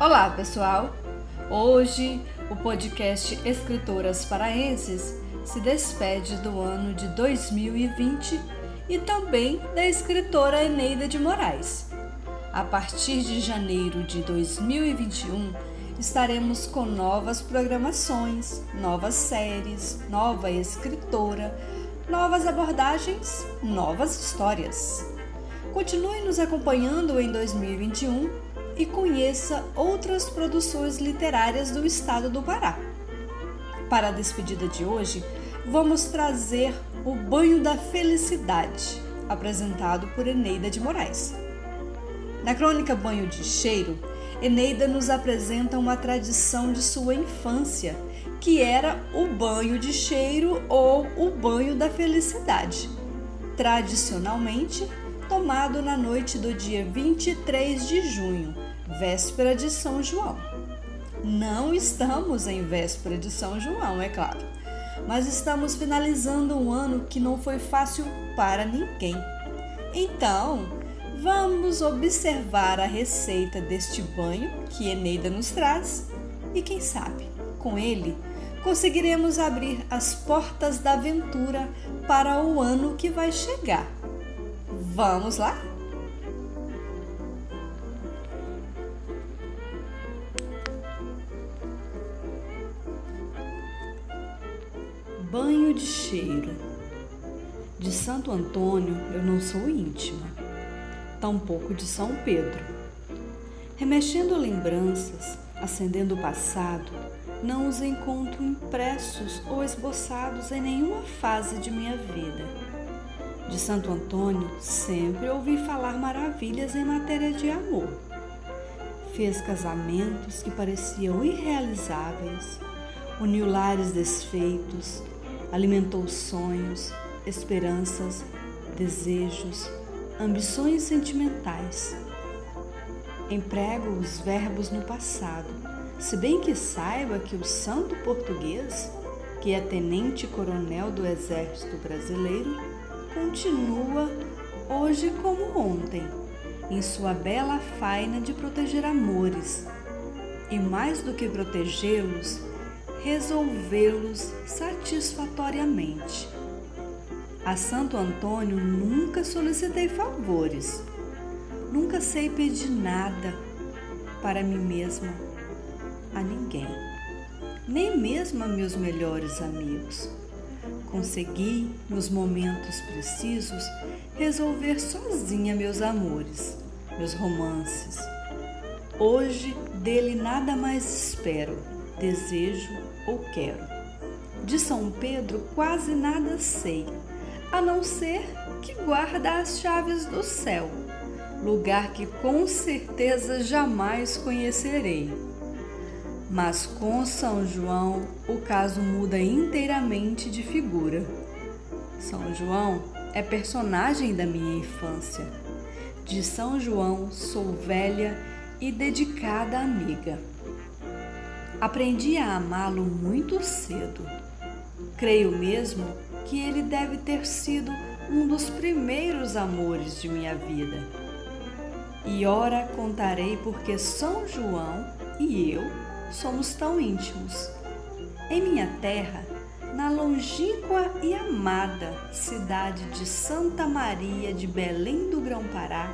Olá, 0.00 0.30
pessoal! 0.30 0.96
Hoje 1.50 2.22
o 2.50 2.56
podcast 2.56 3.38
Escritoras 3.46 4.24
Paraenses 4.24 5.14
se 5.44 5.60
despede 5.60 6.36
do 6.38 6.58
ano 6.58 6.94
de 6.94 7.06
2020 7.08 8.40
e 8.88 8.98
também 8.98 9.60
da 9.74 9.86
escritora 9.86 10.64
Eneida 10.64 11.06
de 11.06 11.18
Moraes. 11.18 11.90
A 12.50 12.64
partir 12.64 13.20
de 13.20 13.40
janeiro 13.40 14.02
de 14.04 14.22
2021, 14.22 15.52
estaremos 15.98 16.64
com 16.64 16.86
novas 16.86 17.42
programações, 17.42 18.62
novas 18.80 19.14
séries, 19.14 20.00
nova 20.08 20.50
escritora, 20.50 21.54
novas 22.08 22.46
abordagens, 22.46 23.46
novas 23.62 24.18
histórias. 24.18 25.04
Continue 25.74 26.22
nos 26.22 26.38
acompanhando 26.38 27.20
em 27.20 27.30
2021 27.30 28.49
e 28.80 28.86
conheça 28.86 29.62
outras 29.76 30.30
produções 30.30 30.96
literárias 30.96 31.70
do 31.70 31.84
estado 31.84 32.30
do 32.30 32.40
Pará. 32.40 32.78
Para 33.90 34.08
a 34.08 34.10
despedida 34.10 34.66
de 34.68 34.86
hoje, 34.86 35.22
vamos 35.66 36.04
trazer 36.04 36.72
O 37.04 37.14
Banho 37.14 37.62
da 37.62 37.76
Felicidade, 37.76 39.02
apresentado 39.28 40.06
por 40.14 40.26
Eneida 40.26 40.70
de 40.70 40.80
Moraes. 40.80 41.34
Na 42.42 42.54
crônica 42.54 42.96
Banho 42.96 43.26
de 43.26 43.44
Cheiro, 43.44 43.98
Eneida 44.40 44.88
nos 44.88 45.10
apresenta 45.10 45.78
uma 45.78 45.98
tradição 45.98 46.72
de 46.72 46.82
sua 46.82 47.14
infância, 47.14 47.94
que 48.40 48.62
era 48.62 48.98
o 49.12 49.26
banho 49.26 49.78
de 49.78 49.92
cheiro 49.92 50.62
ou 50.70 51.06
o 51.18 51.30
banho 51.30 51.74
da 51.74 51.90
felicidade. 51.90 52.88
Tradicionalmente, 53.58 54.88
tomado 55.28 55.82
na 55.82 55.98
noite 55.98 56.38
do 56.38 56.54
dia 56.54 56.82
23 56.82 57.86
de 57.86 58.00
junho, 58.08 58.69
véspera 58.98 59.54
de 59.54 59.70
São 59.70 60.02
João. 60.02 60.36
Não 61.22 61.74
estamos 61.74 62.46
em 62.46 62.62
véspera 62.62 63.18
de 63.18 63.30
São 63.30 63.60
João, 63.60 64.00
é 64.00 64.08
claro, 64.08 64.40
mas 65.06 65.26
estamos 65.26 65.76
finalizando 65.76 66.58
um 66.58 66.72
ano 66.72 67.06
que 67.08 67.20
não 67.20 67.38
foi 67.38 67.58
fácil 67.58 68.04
para 68.34 68.64
ninguém. 68.64 69.16
Então, 69.94 70.66
vamos 71.22 71.82
observar 71.82 72.80
a 72.80 72.86
receita 72.86 73.60
deste 73.60 74.02
banho 74.02 74.50
que 74.70 74.88
Eneida 74.88 75.28
nos 75.28 75.50
traz 75.50 76.08
e, 76.54 76.62
quem 76.62 76.80
sabe, 76.80 77.28
com 77.58 77.78
ele 77.78 78.16
conseguiremos 78.62 79.38
abrir 79.38 79.84
as 79.90 80.14
portas 80.14 80.78
da 80.78 80.92
aventura 80.92 81.68
para 82.06 82.42
o 82.42 82.60
ano 82.60 82.94
que 82.94 83.08
vai 83.08 83.32
chegar. 83.32 83.86
Vamos 84.94 85.38
lá? 85.38 85.69
Banho 95.30 95.72
de 95.72 95.86
cheiro. 95.86 96.50
De 97.78 97.92
Santo 97.92 98.32
Antônio 98.32 98.96
eu 99.14 99.22
não 99.22 99.40
sou 99.40 99.70
íntima, 99.70 100.26
tampouco 101.20 101.72
de 101.72 101.84
São 101.84 102.16
Pedro. 102.24 102.58
Remexendo 103.76 104.36
lembranças, 104.36 105.38
acendendo 105.54 106.16
o 106.16 106.20
passado, 106.20 106.90
não 107.44 107.68
os 107.68 107.80
encontro 107.80 108.42
impressos 108.42 109.40
ou 109.48 109.62
esboçados 109.62 110.50
em 110.50 110.60
nenhuma 110.60 111.02
fase 111.02 111.58
de 111.58 111.70
minha 111.70 111.96
vida. 111.96 112.44
De 113.48 113.56
Santo 113.56 113.92
Antônio 113.92 114.50
sempre 114.60 115.28
ouvi 115.28 115.64
falar 115.64 115.96
maravilhas 115.96 116.74
em 116.74 116.84
matéria 116.84 117.32
de 117.32 117.48
amor. 117.48 117.88
Fez 119.14 119.40
casamentos 119.42 120.42
que 120.42 120.50
pareciam 120.50 121.24
irrealizáveis, 121.24 122.58
uniu 123.20 123.46
lares 123.46 123.92
desfeitos, 123.92 125.04
alimentou 125.52 126.06
sonhos, 126.08 126.92
esperanças, 127.26 128.24
desejos, 128.76 129.70
ambições 130.20 130.82
sentimentais. 130.82 131.96
Emprego 133.30 133.90
os 133.90 134.20
verbos 134.20 134.70
no 134.70 134.82
passado, 134.82 135.48
se 135.98 136.16
bem 136.16 136.40
que 136.40 136.54
saiba 136.54 137.18
que 137.18 137.36
o 137.36 137.44
santo 137.44 137.94
português, 137.96 138.90
que 139.40 139.52
é 139.52 139.60
tenente-coronel 139.60 140.90
do 140.90 141.06
Exército 141.06 141.76
Brasileiro, 141.76 142.56
continua 143.14 144.10
hoje 144.68 145.12
como 145.22 145.58
ontem, 145.58 146.02
em 146.70 146.80
sua 146.80 147.12
bela 147.12 147.58
faina 147.78 148.20
de 148.20 148.32
proteger 148.32 148.84
amores. 148.84 149.66
E 150.50 150.58
mais 150.58 151.02
do 151.02 151.12
que 151.14 151.28
protegê-los, 151.28 152.40
resolvê-los 153.02 154.32
satisfatoriamente. 154.46 156.28
A 157.44 157.56
Santo 157.56 157.96
Antônio 157.96 158.56
nunca 158.56 159.24
solicitei 159.24 159.88
favores, 159.88 160.82
nunca 161.72 162.00
sei 162.00 162.28
pedir 162.28 162.70
nada 162.70 163.34
para 164.20 164.42
mim 164.42 164.58
mesma, 164.58 165.12
a 166.14 166.22
ninguém, 166.22 166.66
nem 167.66 167.96
mesmo 167.96 168.44
a 168.44 168.46
meus 168.46 168.76
melhores 168.76 169.40
amigos. 169.40 170.10
Consegui, 170.90 171.70
nos 171.88 172.10
momentos 172.10 172.80
precisos, 172.82 173.64
resolver 174.18 174.78
sozinha 174.78 175.54
meus 175.54 175.80
amores, 175.80 176.58
meus 176.98 177.14
romances. 177.14 177.96
Hoje 178.98 179.56
dele 179.76 180.14
nada 180.14 180.54
mais 180.54 180.84
espero, 180.84 181.56
desejo 182.00 182.72
ou 183.06 183.18
quero. 183.32 183.68
De 184.44 184.58
São 184.58 184.90
Pedro 184.90 185.40
quase 185.54 185.94
nada 185.94 186.38
sei, 186.38 186.86
a 187.52 187.60
não 187.60 187.82
ser 187.84 188.22
que 188.62 188.74
guarda 188.74 189.40
as 189.40 189.60
chaves 189.60 190.06
do 190.06 190.22
céu, 190.22 190.70
lugar 191.44 191.92
que 191.92 192.06
com 192.06 192.46
certeza 192.46 193.44
jamais 193.44 194.16
conhecerei. 194.16 195.12
Mas 196.30 196.64
com 196.64 197.04
São 197.04 197.46
João 197.46 198.06
o 198.28 198.40
caso 198.40 198.80
muda 198.80 199.18
inteiramente 199.18 200.30
de 200.30 200.42
figura. 200.42 201.04
São 201.98 202.34
João 202.34 202.82
é 203.12 203.20
personagem 203.20 204.14
da 204.14 204.24
minha 204.24 204.58
infância. 204.58 205.26
De 206.04 206.22
São 206.22 206.58
João 206.58 207.10
sou 207.10 207.52
velha 207.52 208.16
e 208.60 208.72
dedicada 208.72 209.58
amiga. 209.58 210.29
Aprendi 211.60 212.16
a 212.16 212.36
amá-lo 212.36 212.82
muito 212.82 213.44
cedo. 213.44 214.02
Creio 214.96 215.30
mesmo 215.30 215.84
que 216.24 216.40
ele 216.40 216.62
deve 216.62 216.96
ter 216.96 217.26
sido 217.26 217.70
um 218.10 218.26
dos 218.26 218.48
primeiros 218.48 219.36
amores 219.36 220.00
de 220.00 220.08
minha 220.08 220.34
vida. 220.34 220.88
E 222.06 222.24
ora 222.24 222.66
contarei 222.74 223.36
porque 223.36 223.76
São 223.76 224.26
João 224.26 224.86
e 225.18 225.52
eu 225.52 225.60
somos 226.10 226.54
tão 226.54 226.80
íntimos. 226.80 227.50
Em 228.30 228.40
minha 228.40 228.68
terra, 228.80 229.22
na 229.74 229.90
longínqua 229.90 230.90
e 231.02 231.12
amada 231.12 231.92
cidade 232.10 232.82
de 232.86 233.04
Santa 233.04 233.66
Maria 233.66 234.32
de 234.32 234.46
Belém 234.46 235.10
do 235.10 235.20
Grão-Pará, 235.20 235.92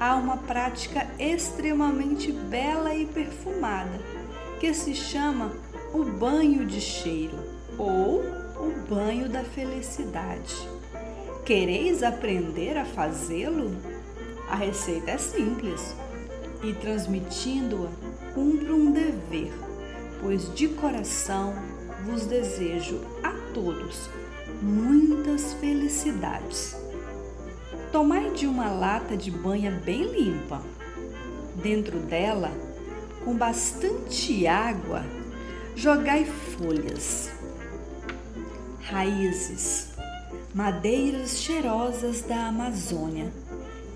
há 0.00 0.16
uma 0.16 0.38
prática 0.38 1.06
extremamente 1.20 2.32
bela 2.32 2.92
e 2.92 3.06
perfumada 3.06 4.17
que 4.58 4.74
se 4.74 4.94
chama 4.94 5.52
o 5.92 6.04
banho 6.04 6.66
de 6.66 6.80
cheiro 6.80 7.38
ou 7.78 8.20
o 8.20 8.72
banho 8.88 9.28
da 9.28 9.44
felicidade. 9.44 10.54
Quereis 11.44 12.02
aprender 12.02 12.76
a 12.76 12.84
fazê-lo? 12.84 13.76
A 14.48 14.56
receita 14.56 15.12
é 15.12 15.18
simples 15.18 15.94
e 16.62 16.72
transmitindo-a 16.72 18.34
cumpro 18.34 18.74
um 18.74 18.90
dever, 18.90 19.52
pois 20.20 20.52
de 20.54 20.68
coração 20.68 21.54
vos 22.04 22.26
desejo 22.26 23.00
a 23.22 23.32
todos 23.54 24.10
muitas 24.60 25.54
felicidades. 25.54 26.76
Tomai 27.92 28.30
de 28.30 28.46
uma 28.46 28.68
lata 28.68 29.16
de 29.16 29.30
banha 29.30 29.70
bem 29.70 30.02
limpa. 30.04 30.62
Dentro 31.54 31.98
dela, 31.98 32.50
com 33.28 33.36
bastante 33.36 34.46
água, 34.46 35.04
jogai 35.76 36.24
folhas, 36.24 37.30
raízes, 38.80 39.88
madeiras 40.54 41.36
cheirosas 41.36 42.22
da 42.22 42.46
Amazônia, 42.46 43.30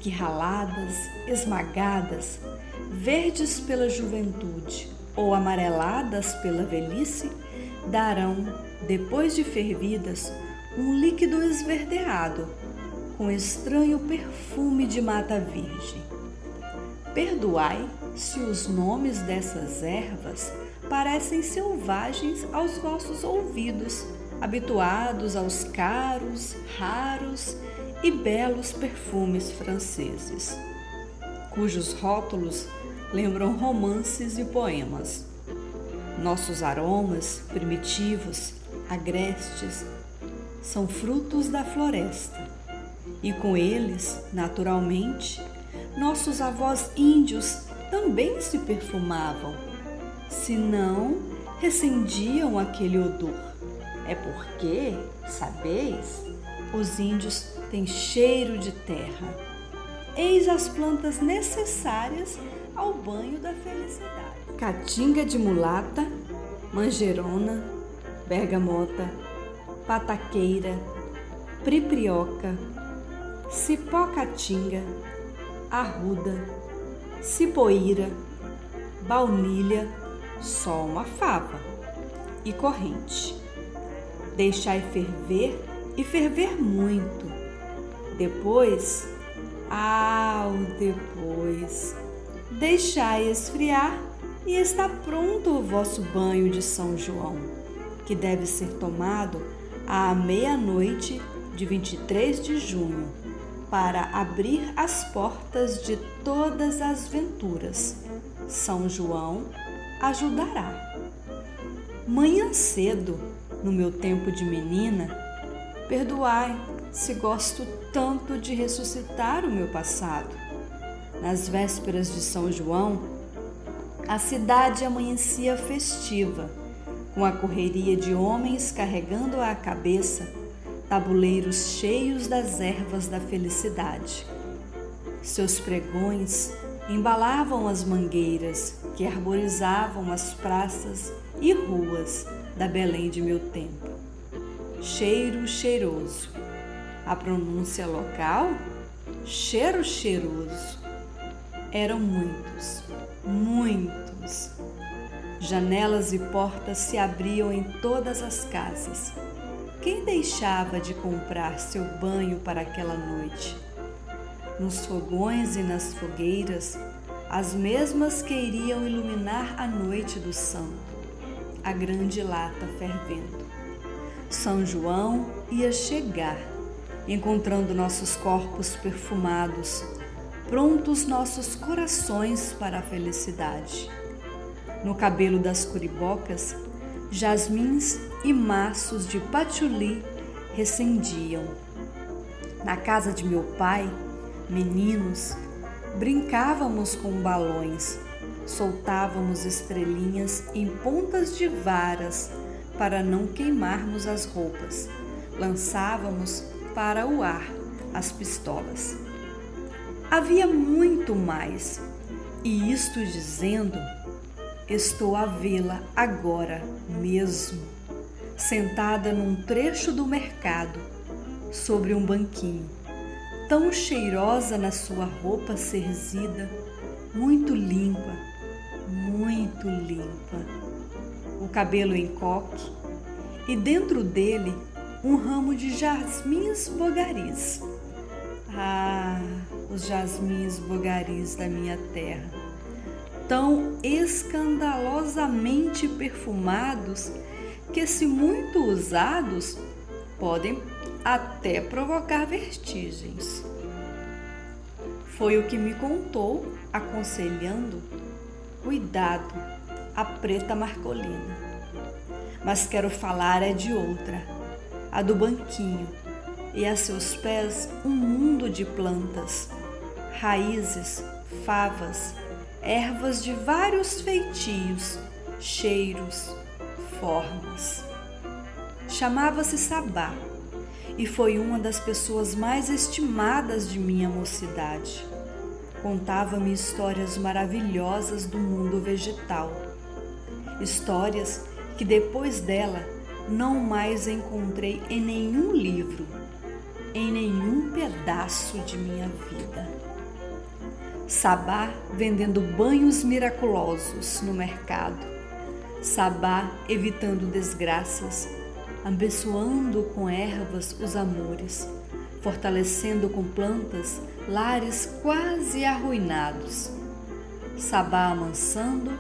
que 0.00 0.10
raladas, 0.10 0.94
esmagadas, 1.26 2.40
verdes 2.90 3.58
pela 3.58 3.88
juventude 3.88 4.90
ou 5.16 5.32
amareladas 5.32 6.34
pela 6.42 6.64
velhice, 6.64 7.32
darão, 7.86 8.36
depois 8.86 9.34
de 9.34 9.44
fervidas, 9.44 10.30
um 10.76 10.92
líquido 11.00 11.42
esverdeado, 11.42 12.46
com 13.16 13.30
estranho 13.30 13.98
perfume 13.98 14.86
de 14.86 15.00
mata 15.00 15.40
virgem. 15.40 16.02
Perdoai 17.14 17.88
se 18.16 18.40
os 18.40 18.66
nomes 18.66 19.18
dessas 19.18 19.82
ervas 19.82 20.52
parecem 20.88 21.42
selvagens 21.42 22.46
aos 22.52 22.78
vossos 22.78 23.22
ouvidos, 23.22 24.04
habituados 24.40 25.36
aos 25.36 25.64
caros, 25.64 26.56
raros 26.78 27.56
e 28.02 28.10
belos 28.10 28.72
perfumes 28.72 29.52
franceses, 29.52 30.56
cujos 31.50 31.92
rótulos 31.92 32.66
lembram 33.12 33.56
romances 33.56 34.38
e 34.38 34.44
poemas. 34.44 35.26
Nossos 36.18 36.62
aromas 36.62 37.42
primitivos, 37.52 38.54
agrestes, 38.88 39.84
são 40.62 40.88
frutos 40.88 41.48
da 41.48 41.64
floresta 41.64 42.48
e 43.22 43.32
com 43.32 43.56
eles, 43.56 44.20
naturalmente, 44.32 45.40
nossos 45.96 46.40
avós 46.40 46.90
índios 46.96 47.62
também 47.90 48.40
se 48.40 48.58
perfumavam, 48.58 49.54
se 50.28 50.56
não 50.56 51.18
recendiam 51.60 52.58
aquele 52.58 52.98
odor. 52.98 53.34
É 54.08 54.14
porque, 54.14 54.94
sabeis, 55.28 56.24
os 56.72 56.98
índios 56.98 57.54
têm 57.70 57.86
cheiro 57.86 58.58
de 58.58 58.72
terra. 58.72 59.28
Eis 60.16 60.48
as 60.48 60.68
plantas 60.68 61.20
necessárias 61.20 62.38
ao 62.74 62.94
banho 62.94 63.38
da 63.38 63.52
felicidade: 63.52 64.40
caatinga 64.58 65.24
de 65.24 65.38
mulata, 65.38 66.06
manjerona, 66.72 67.62
bergamota, 68.26 69.08
pataqueira, 69.86 70.78
priprioca, 71.62 72.56
cipó-caatinga, 73.50 74.82
arruda, 75.72 76.36
cipoíra, 77.22 78.10
baunilha, 79.08 79.88
só 80.38 80.84
uma 80.84 81.02
fava 81.02 81.58
e 82.44 82.52
corrente. 82.52 83.34
Deixai 84.36 84.82
ferver 84.92 85.58
e 85.96 86.04
ferver 86.04 86.60
muito. 86.60 87.24
Depois, 88.18 89.08
ao 89.70 90.52
depois, 90.78 91.96
deixai 92.50 93.30
esfriar 93.30 93.98
e 94.46 94.56
está 94.56 94.90
pronto 94.90 95.58
o 95.58 95.62
vosso 95.62 96.02
banho 96.02 96.50
de 96.50 96.60
São 96.60 96.98
João, 96.98 97.38
que 98.04 98.14
deve 98.14 98.44
ser 98.44 98.74
tomado 98.74 99.40
à 99.86 100.14
meia-noite 100.14 101.20
de 101.56 101.64
23 101.64 102.42
de 102.42 102.58
junho, 102.58 103.08
para 103.72 104.10
abrir 104.12 104.70
as 104.76 105.02
portas 105.04 105.82
de 105.82 105.96
todas 106.22 106.82
as 106.82 107.08
venturas. 107.08 107.96
São 108.46 108.86
João 108.86 109.46
ajudará. 109.98 110.92
Manhã 112.06 112.52
cedo, 112.52 113.18
no 113.64 113.72
meu 113.72 113.90
tempo 113.90 114.30
de 114.30 114.44
menina, 114.44 115.08
perdoai 115.88 116.54
se 116.92 117.14
gosto 117.14 117.64
tanto 117.94 118.36
de 118.36 118.54
ressuscitar 118.54 119.42
o 119.42 119.50
meu 119.50 119.68
passado. 119.68 120.36
Nas 121.22 121.48
vésperas 121.48 122.12
de 122.12 122.20
São 122.20 122.52
João, 122.52 123.00
a 124.06 124.18
cidade 124.18 124.84
amanhecia 124.84 125.56
festiva, 125.56 126.50
com 127.14 127.24
a 127.24 127.32
correria 127.32 127.96
de 127.96 128.12
homens 128.12 128.70
carregando 128.70 129.40
à 129.40 129.54
cabeça 129.54 130.41
tabuleiros 130.92 131.78
cheios 131.78 132.26
das 132.28 132.60
ervas 132.60 133.06
da 133.06 133.18
felicidade. 133.18 134.26
Seus 135.22 135.58
pregões 135.58 136.52
embalavam 136.86 137.66
as 137.66 137.82
mangueiras 137.82 138.76
que 138.94 139.06
arborizavam 139.06 140.12
as 140.12 140.34
praças 140.34 141.10
e 141.40 141.54
ruas 141.54 142.26
da 142.58 142.68
Belém 142.68 143.08
de 143.08 143.22
meu 143.22 143.38
tempo. 143.38 143.88
Cheiro 144.82 145.48
cheiroso. 145.48 146.28
A 147.06 147.16
pronúncia 147.16 147.86
local? 147.86 148.50
Cheiro 149.24 149.82
cheiroso. 149.82 150.78
Eram 151.72 151.98
muitos, 151.98 152.82
muitos. 153.24 154.50
Janelas 155.40 156.12
e 156.12 156.18
portas 156.18 156.76
se 156.76 156.98
abriam 156.98 157.50
em 157.50 157.62
todas 157.80 158.22
as 158.22 158.44
casas 158.44 159.10
quem 159.82 160.04
deixava 160.04 160.78
de 160.78 160.94
comprar 160.94 161.58
seu 161.58 161.82
banho 161.98 162.38
para 162.38 162.60
aquela 162.60 162.94
noite? 162.94 163.56
Nos 164.60 164.86
fogões 164.86 165.56
e 165.56 165.62
nas 165.62 165.92
fogueiras, 165.94 166.78
as 167.28 167.52
mesmas 167.52 168.22
que 168.22 168.32
iriam 168.32 168.86
iluminar 168.86 169.60
a 169.60 169.66
noite 169.66 170.20
do 170.20 170.32
santo, 170.32 170.78
a 171.64 171.72
grande 171.72 172.22
lata 172.22 172.64
fervendo. 172.78 173.44
São 174.30 174.64
João 174.64 175.26
ia 175.50 175.72
chegar, 175.72 176.38
encontrando 177.08 177.74
nossos 177.74 178.14
corpos 178.14 178.76
perfumados, 178.76 179.84
prontos 180.48 181.06
nossos 181.06 181.56
corações 181.56 182.52
para 182.52 182.78
a 182.78 182.82
felicidade. 182.82 183.90
No 184.84 184.94
cabelo 184.94 185.40
das 185.40 185.64
curibocas, 185.64 186.54
jasmins 187.10 188.11
e 188.24 188.32
maços 188.32 189.06
de 189.06 189.18
patchouli 189.18 190.04
recendiam. 190.54 191.44
Na 192.64 192.76
casa 192.76 193.12
de 193.12 193.24
meu 193.24 193.42
pai, 193.58 193.90
meninos, 194.48 195.36
brincávamos 195.98 196.94
com 196.94 197.10
balões, 197.22 197.98
soltávamos 198.46 199.44
estrelinhas 199.44 200.44
em 200.54 200.66
pontas 200.66 201.36
de 201.36 201.48
varas 201.48 202.30
para 202.78 203.02
não 203.02 203.26
queimarmos 203.26 204.06
as 204.06 204.24
roupas, 204.24 204.88
lançávamos 205.38 206.44
para 206.74 207.06
o 207.06 207.22
ar 207.22 207.46
as 207.92 208.12
pistolas. 208.12 208.96
Havia 210.10 210.46
muito 210.46 211.14
mais, 211.14 211.80
e 212.44 212.72
isto 212.72 213.04
dizendo, 213.04 213.78
Estou 214.68 215.16
a 215.16 215.26
vê-la 215.26 215.82
agora 215.94 216.62
mesmo, 216.88 217.60
sentada 218.36 219.12
num 219.12 219.34
trecho 219.34 219.92
do 219.92 220.06
mercado, 220.06 220.78
sobre 221.50 221.94
um 221.94 222.04
banquinho, 222.04 222.68
tão 223.48 223.72
cheirosa 223.72 224.56
na 224.56 224.70
sua 224.70 225.04
roupa 225.04 225.56
cerzida, 225.56 226.48
muito 227.14 227.54
limpa, 227.54 228.16
muito 228.88 229.68
limpa. 229.68 230.38
O 231.40 231.48
cabelo 231.48 231.94
em 231.94 232.08
coque 232.08 232.70
e 233.48 233.56
dentro 233.56 234.02
dele 234.02 234.54
um 235.04 235.16
ramo 235.16 235.54
de 235.54 235.76
jasmins 235.76 236.68
bogaris. 236.68 237.60
Ah, 238.54 239.20
os 239.70 239.86
jasmins 239.86 240.58
bogaris 240.58 241.34
da 241.34 241.48
minha 241.48 241.76
terra 241.92 242.42
tão 243.32 243.78
escandalosamente 243.82 245.88
perfumados 245.88 247.10
que, 247.72 247.86
se 247.86 248.06
muito 248.06 248.62
usados, 248.64 249.58
podem 250.18 250.62
até 251.04 251.60
provocar 251.60 252.26
vertigens. 252.26 253.44
Foi 255.16 255.38
o 255.38 255.46
que 255.46 255.56
me 255.56 255.74
contou, 255.74 256.52
aconselhando, 256.72 257.82
cuidado, 258.62 259.34
a 259.96 260.04
preta 260.04 260.54
Marcolina. 260.54 261.36
Mas 262.44 262.66
quero 262.66 262.90
falar 262.90 263.42
é 263.42 263.52
de 263.52 263.72
outra, 263.72 264.22
a 264.90 265.00
do 265.02 265.14
banquinho, 265.14 265.88
e 266.54 266.66
a 266.66 266.76
seus 266.76 267.14
pés 267.14 267.68
um 267.84 267.88
mundo 267.88 268.50
de 268.50 268.64
plantas, 268.64 269.48
raízes, 270.20 271.02
favas, 271.46 272.14
ervas 272.60 273.24
de 273.24 273.32
vários 273.32 274.02
feitios, 274.02 274.98
cheiros, 275.40 276.34
formas. 277.02 277.84
Chamava-se 278.88 279.58
Sabá 279.58 280.14
e 280.96 281.04
foi 281.04 281.36
uma 281.36 281.58
das 281.58 281.80
pessoas 281.80 282.32
mais 282.32 282.70
estimadas 282.70 283.68
de 283.68 283.76
minha 283.76 284.08
mocidade. 284.08 285.04
Contava-me 285.82 286.52
histórias 286.52 287.18
maravilhosas 287.18 288.24
do 288.24 288.38
mundo 288.38 288.80
vegetal, 288.80 289.50
histórias 290.60 291.44
que 291.76 291.84
depois 291.84 292.40
dela 292.40 292.86
não 293.28 293.56
mais 293.56 294.06
encontrei 294.06 294.80
em 294.88 295.00
nenhum 295.00 295.50
livro, 295.50 296.06
em 296.94 297.10
nenhum 297.10 297.72
pedaço 297.72 298.58
de 298.58 298.78
minha 298.78 299.08
vida. 299.28 299.68
Sabá 301.08 301.68
vendendo 301.94 302.40
banhos 302.40 303.02
miraculosos 303.02 304.22
no 304.22 304.32
mercado. 304.32 305.21
Sabá 305.82 306.48
evitando 306.68 307.28
desgraças, 307.28 308.28
abençoando 308.84 309.82
com 309.94 310.08
ervas 310.08 310.76
os 310.80 310.94
amores, 310.94 311.68
fortalecendo 312.22 313.08
com 313.08 313.24
plantas 313.24 314.00
lares 314.28 314.86
quase 315.02 315.64
arruinados. 315.64 316.70
Sabá 317.58 318.12
amansando, 318.12 318.92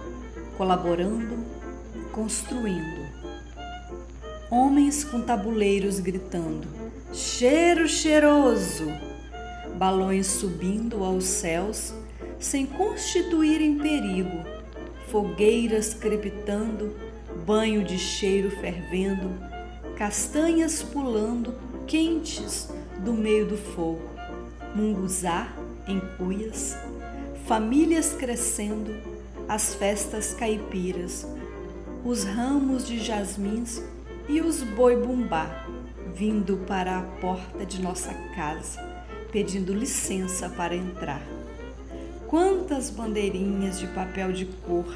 colaborando, 0.56 1.46
construindo. 2.10 3.06
Homens 4.50 5.04
com 5.04 5.20
tabuleiros 5.20 6.00
gritando: 6.00 6.66
cheiro 7.12 7.86
cheiroso! 7.86 8.88
Balões 9.78 10.26
subindo 10.26 11.04
aos 11.04 11.24
céus 11.24 11.94
sem 12.40 12.66
constituírem 12.66 13.78
perigo, 13.78 14.51
fogueiras 15.12 15.92
crepitando, 15.92 16.96
banho 17.44 17.84
de 17.84 17.98
cheiro 17.98 18.50
fervendo, 18.50 19.30
castanhas 19.94 20.82
pulando 20.82 21.54
quentes 21.86 22.70
do 23.04 23.12
meio 23.12 23.46
do 23.46 23.58
fogo, 23.58 24.08
munguzá 24.74 25.52
em 25.86 26.00
cuias, 26.16 26.78
famílias 27.46 28.14
crescendo, 28.14 28.94
as 29.46 29.74
festas 29.74 30.32
caipiras, 30.32 31.26
os 32.02 32.24
ramos 32.24 32.86
de 32.86 32.98
jasmins 32.98 33.82
e 34.30 34.40
os 34.40 34.62
boi-bumbá 34.62 35.66
vindo 36.14 36.56
para 36.66 36.98
a 36.98 37.02
porta 37.02 37.66
de 37.66 37.82
nossa 37.82 38.14
casa, 38.34 38.80
pedindo 39.30 39.74
licença 39.74 40.48
para 40.48 40.74
entrar. 40.74 41.41
Quantas 42.32 42.88
bandeirinhas 42.88 43.78
de 43.78 43.86
papel 43.88 44.32
de 44.32 44.46
cor! 44.46 44.86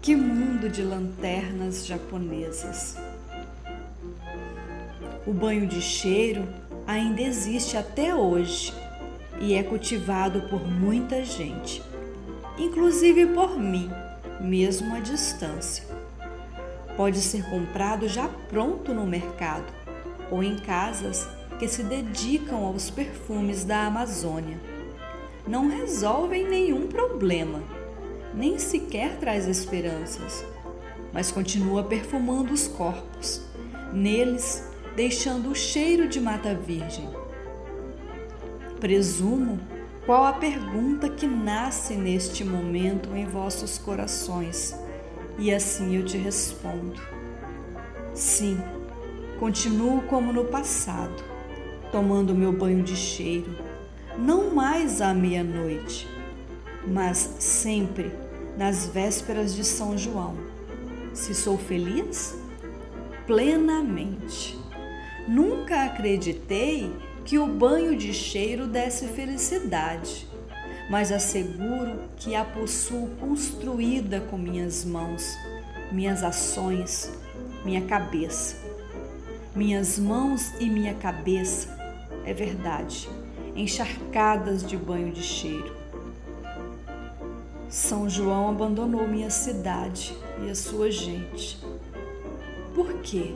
Que 0.00 0.14
mundo 0.14 0.68
de 0.68 0.84
lanternas 0.84 1.84
japonesas! 1.84 2.96
O 5.26 5.32
banho 5.32 5.66
de 5.66 5.82
cheiro 5.82 6.46
ainda 6.86 7.22
existe 7.22 7.76
até 7.76 8.14
hoje 8.14 8.72
e 9.40 9.54
é 9.54 9.64
cultivado 9.64 10.42
por 10.42 10.64
muita 10.64 11.24
gente, 11.24 11.82
inclusive 12.56 13.26
por 13.34 13.58
mim, 13.58 13.90
mesmo 14.40 14.94
à 14.94 15.00
distância. 15.00 15.84
Pode 16.96 17.18
ser 17.18 17.50
comprado 17.50 18.06
já 18.06 18.28
pronto 18.28 18.94
no 18.94 19.04
mercado 19.04 19.72
ou 20.30 20.40
em 20.40 20.54
casas 20.56 21.28
que 21.58 21.66
se 21.66 21.82
dedicam 21.82 22.64
aos 22.64 22.90
perfumes 22.90 23.64
da 23.64 23.86
Amazônia. 23.86 24.73
Não 25.46 25.68
resolvem 25.68 26.48
nenhum 26.48 26.86
problema, 26.86 27.62
nem 28.32 28.58
sequer 28.58 29.18
traz 29.18 29.46
esperanças, 29.46 30.44
mas 31.12 31.30
continua 31.30 31.84
perfumando 31.84 32.52
os 32.52 32.66
corpos, 32.66 33.42
neles 33.92 34.66
deixando 34.96 35.50
o 35.50 35.54
cheiro 35.54 36.08
de 36.08 36.20
mata 36.20 36.54
virgem 36.54 37.08
Presumo 38.84 39.58
qual 40.04 40.26
a 40.26 40.34
pergunta 40.34 41.08
que 41.08 41.26
nasce 41.26 41.94
neste 41.94 42.44
momento 42.44 43.16
em 43.16 43.24
vossos 43.24 43.78
corações, 43.78 44.78
e 45.38 45.50
assim 45.50 45.96
eu 45.96 46.04
te 46.04 46.18
respondo. 46.18 47.00
Sim, 48.12 48.58
continuo 49.40 50.02
como 50.02 50.34
no 50.34 50.44
passado, 50.44 51.24
tomando 51.90 52.34
meu 52.34 52.52
banho 52.52 52.82
de 52.82 52.94
cheiro, 52.94 53.56
não 54.18 54.54
mais 54.54 55.00
à 55.00 55.12
meia-noite, 55.12 56.08
mas 56.86 57.36
sempre 57.38 58.12
nas 58.56 58.86
vésperas 58.86 59.54
de 59.54 59.64
São 59.64 59.96
João. 59.98 60.36
Se 61.12 61.34
sou 61.34 61.58
feliz? 61.58 62.36
Plenamente. 63.26 64.58
Nunca 65.26 65.84
acreditei 65.84 66.92
que 67.24 67.38
o 67.38 67.46
banho 67.46 67.96
de 67.96 68.12
cheiro 68.12 68.66
desse 68.66 69.06
felicidade, 69.08 70.28
mas 70.90 71.10
asseguro 71.10 72.00
que 72.16 72.34
a 72.34 72.44
possuo 72.44 73.08
construída 73.18 74.20
com 74.20 74.36
minhas 74.36 74.84
mãos, 74.84 75.34
minhas 75.90 76.22
ações, 76.22 77.10
minha 77.64 77.82
cabeça. 77.82 78.62
Minhas 79.54 79.98
mãos 79.98 80.52
e 80.58 80.68
minha 80.68 80.94
cabeça, 80.94 81.68
é 82.24 82.34
verdade, 82.34 83.08
encharcadas 83.54 84.64
de 84.64 84.76
banho 84.76 85.12
de 85.12 85.22
cheiro. 85.22 85.74
São 87.68 88.08
João 88.08 88.48
abandonou 88.50 89.06
minha 89.06 89.30
cidade 89.30 90.16
e 90.44 90.50
a 90.50 90.54
sua 90.54 90.90
gente. 90.90 91.58
Por 92.74 93.00
quê? 93.00 93.34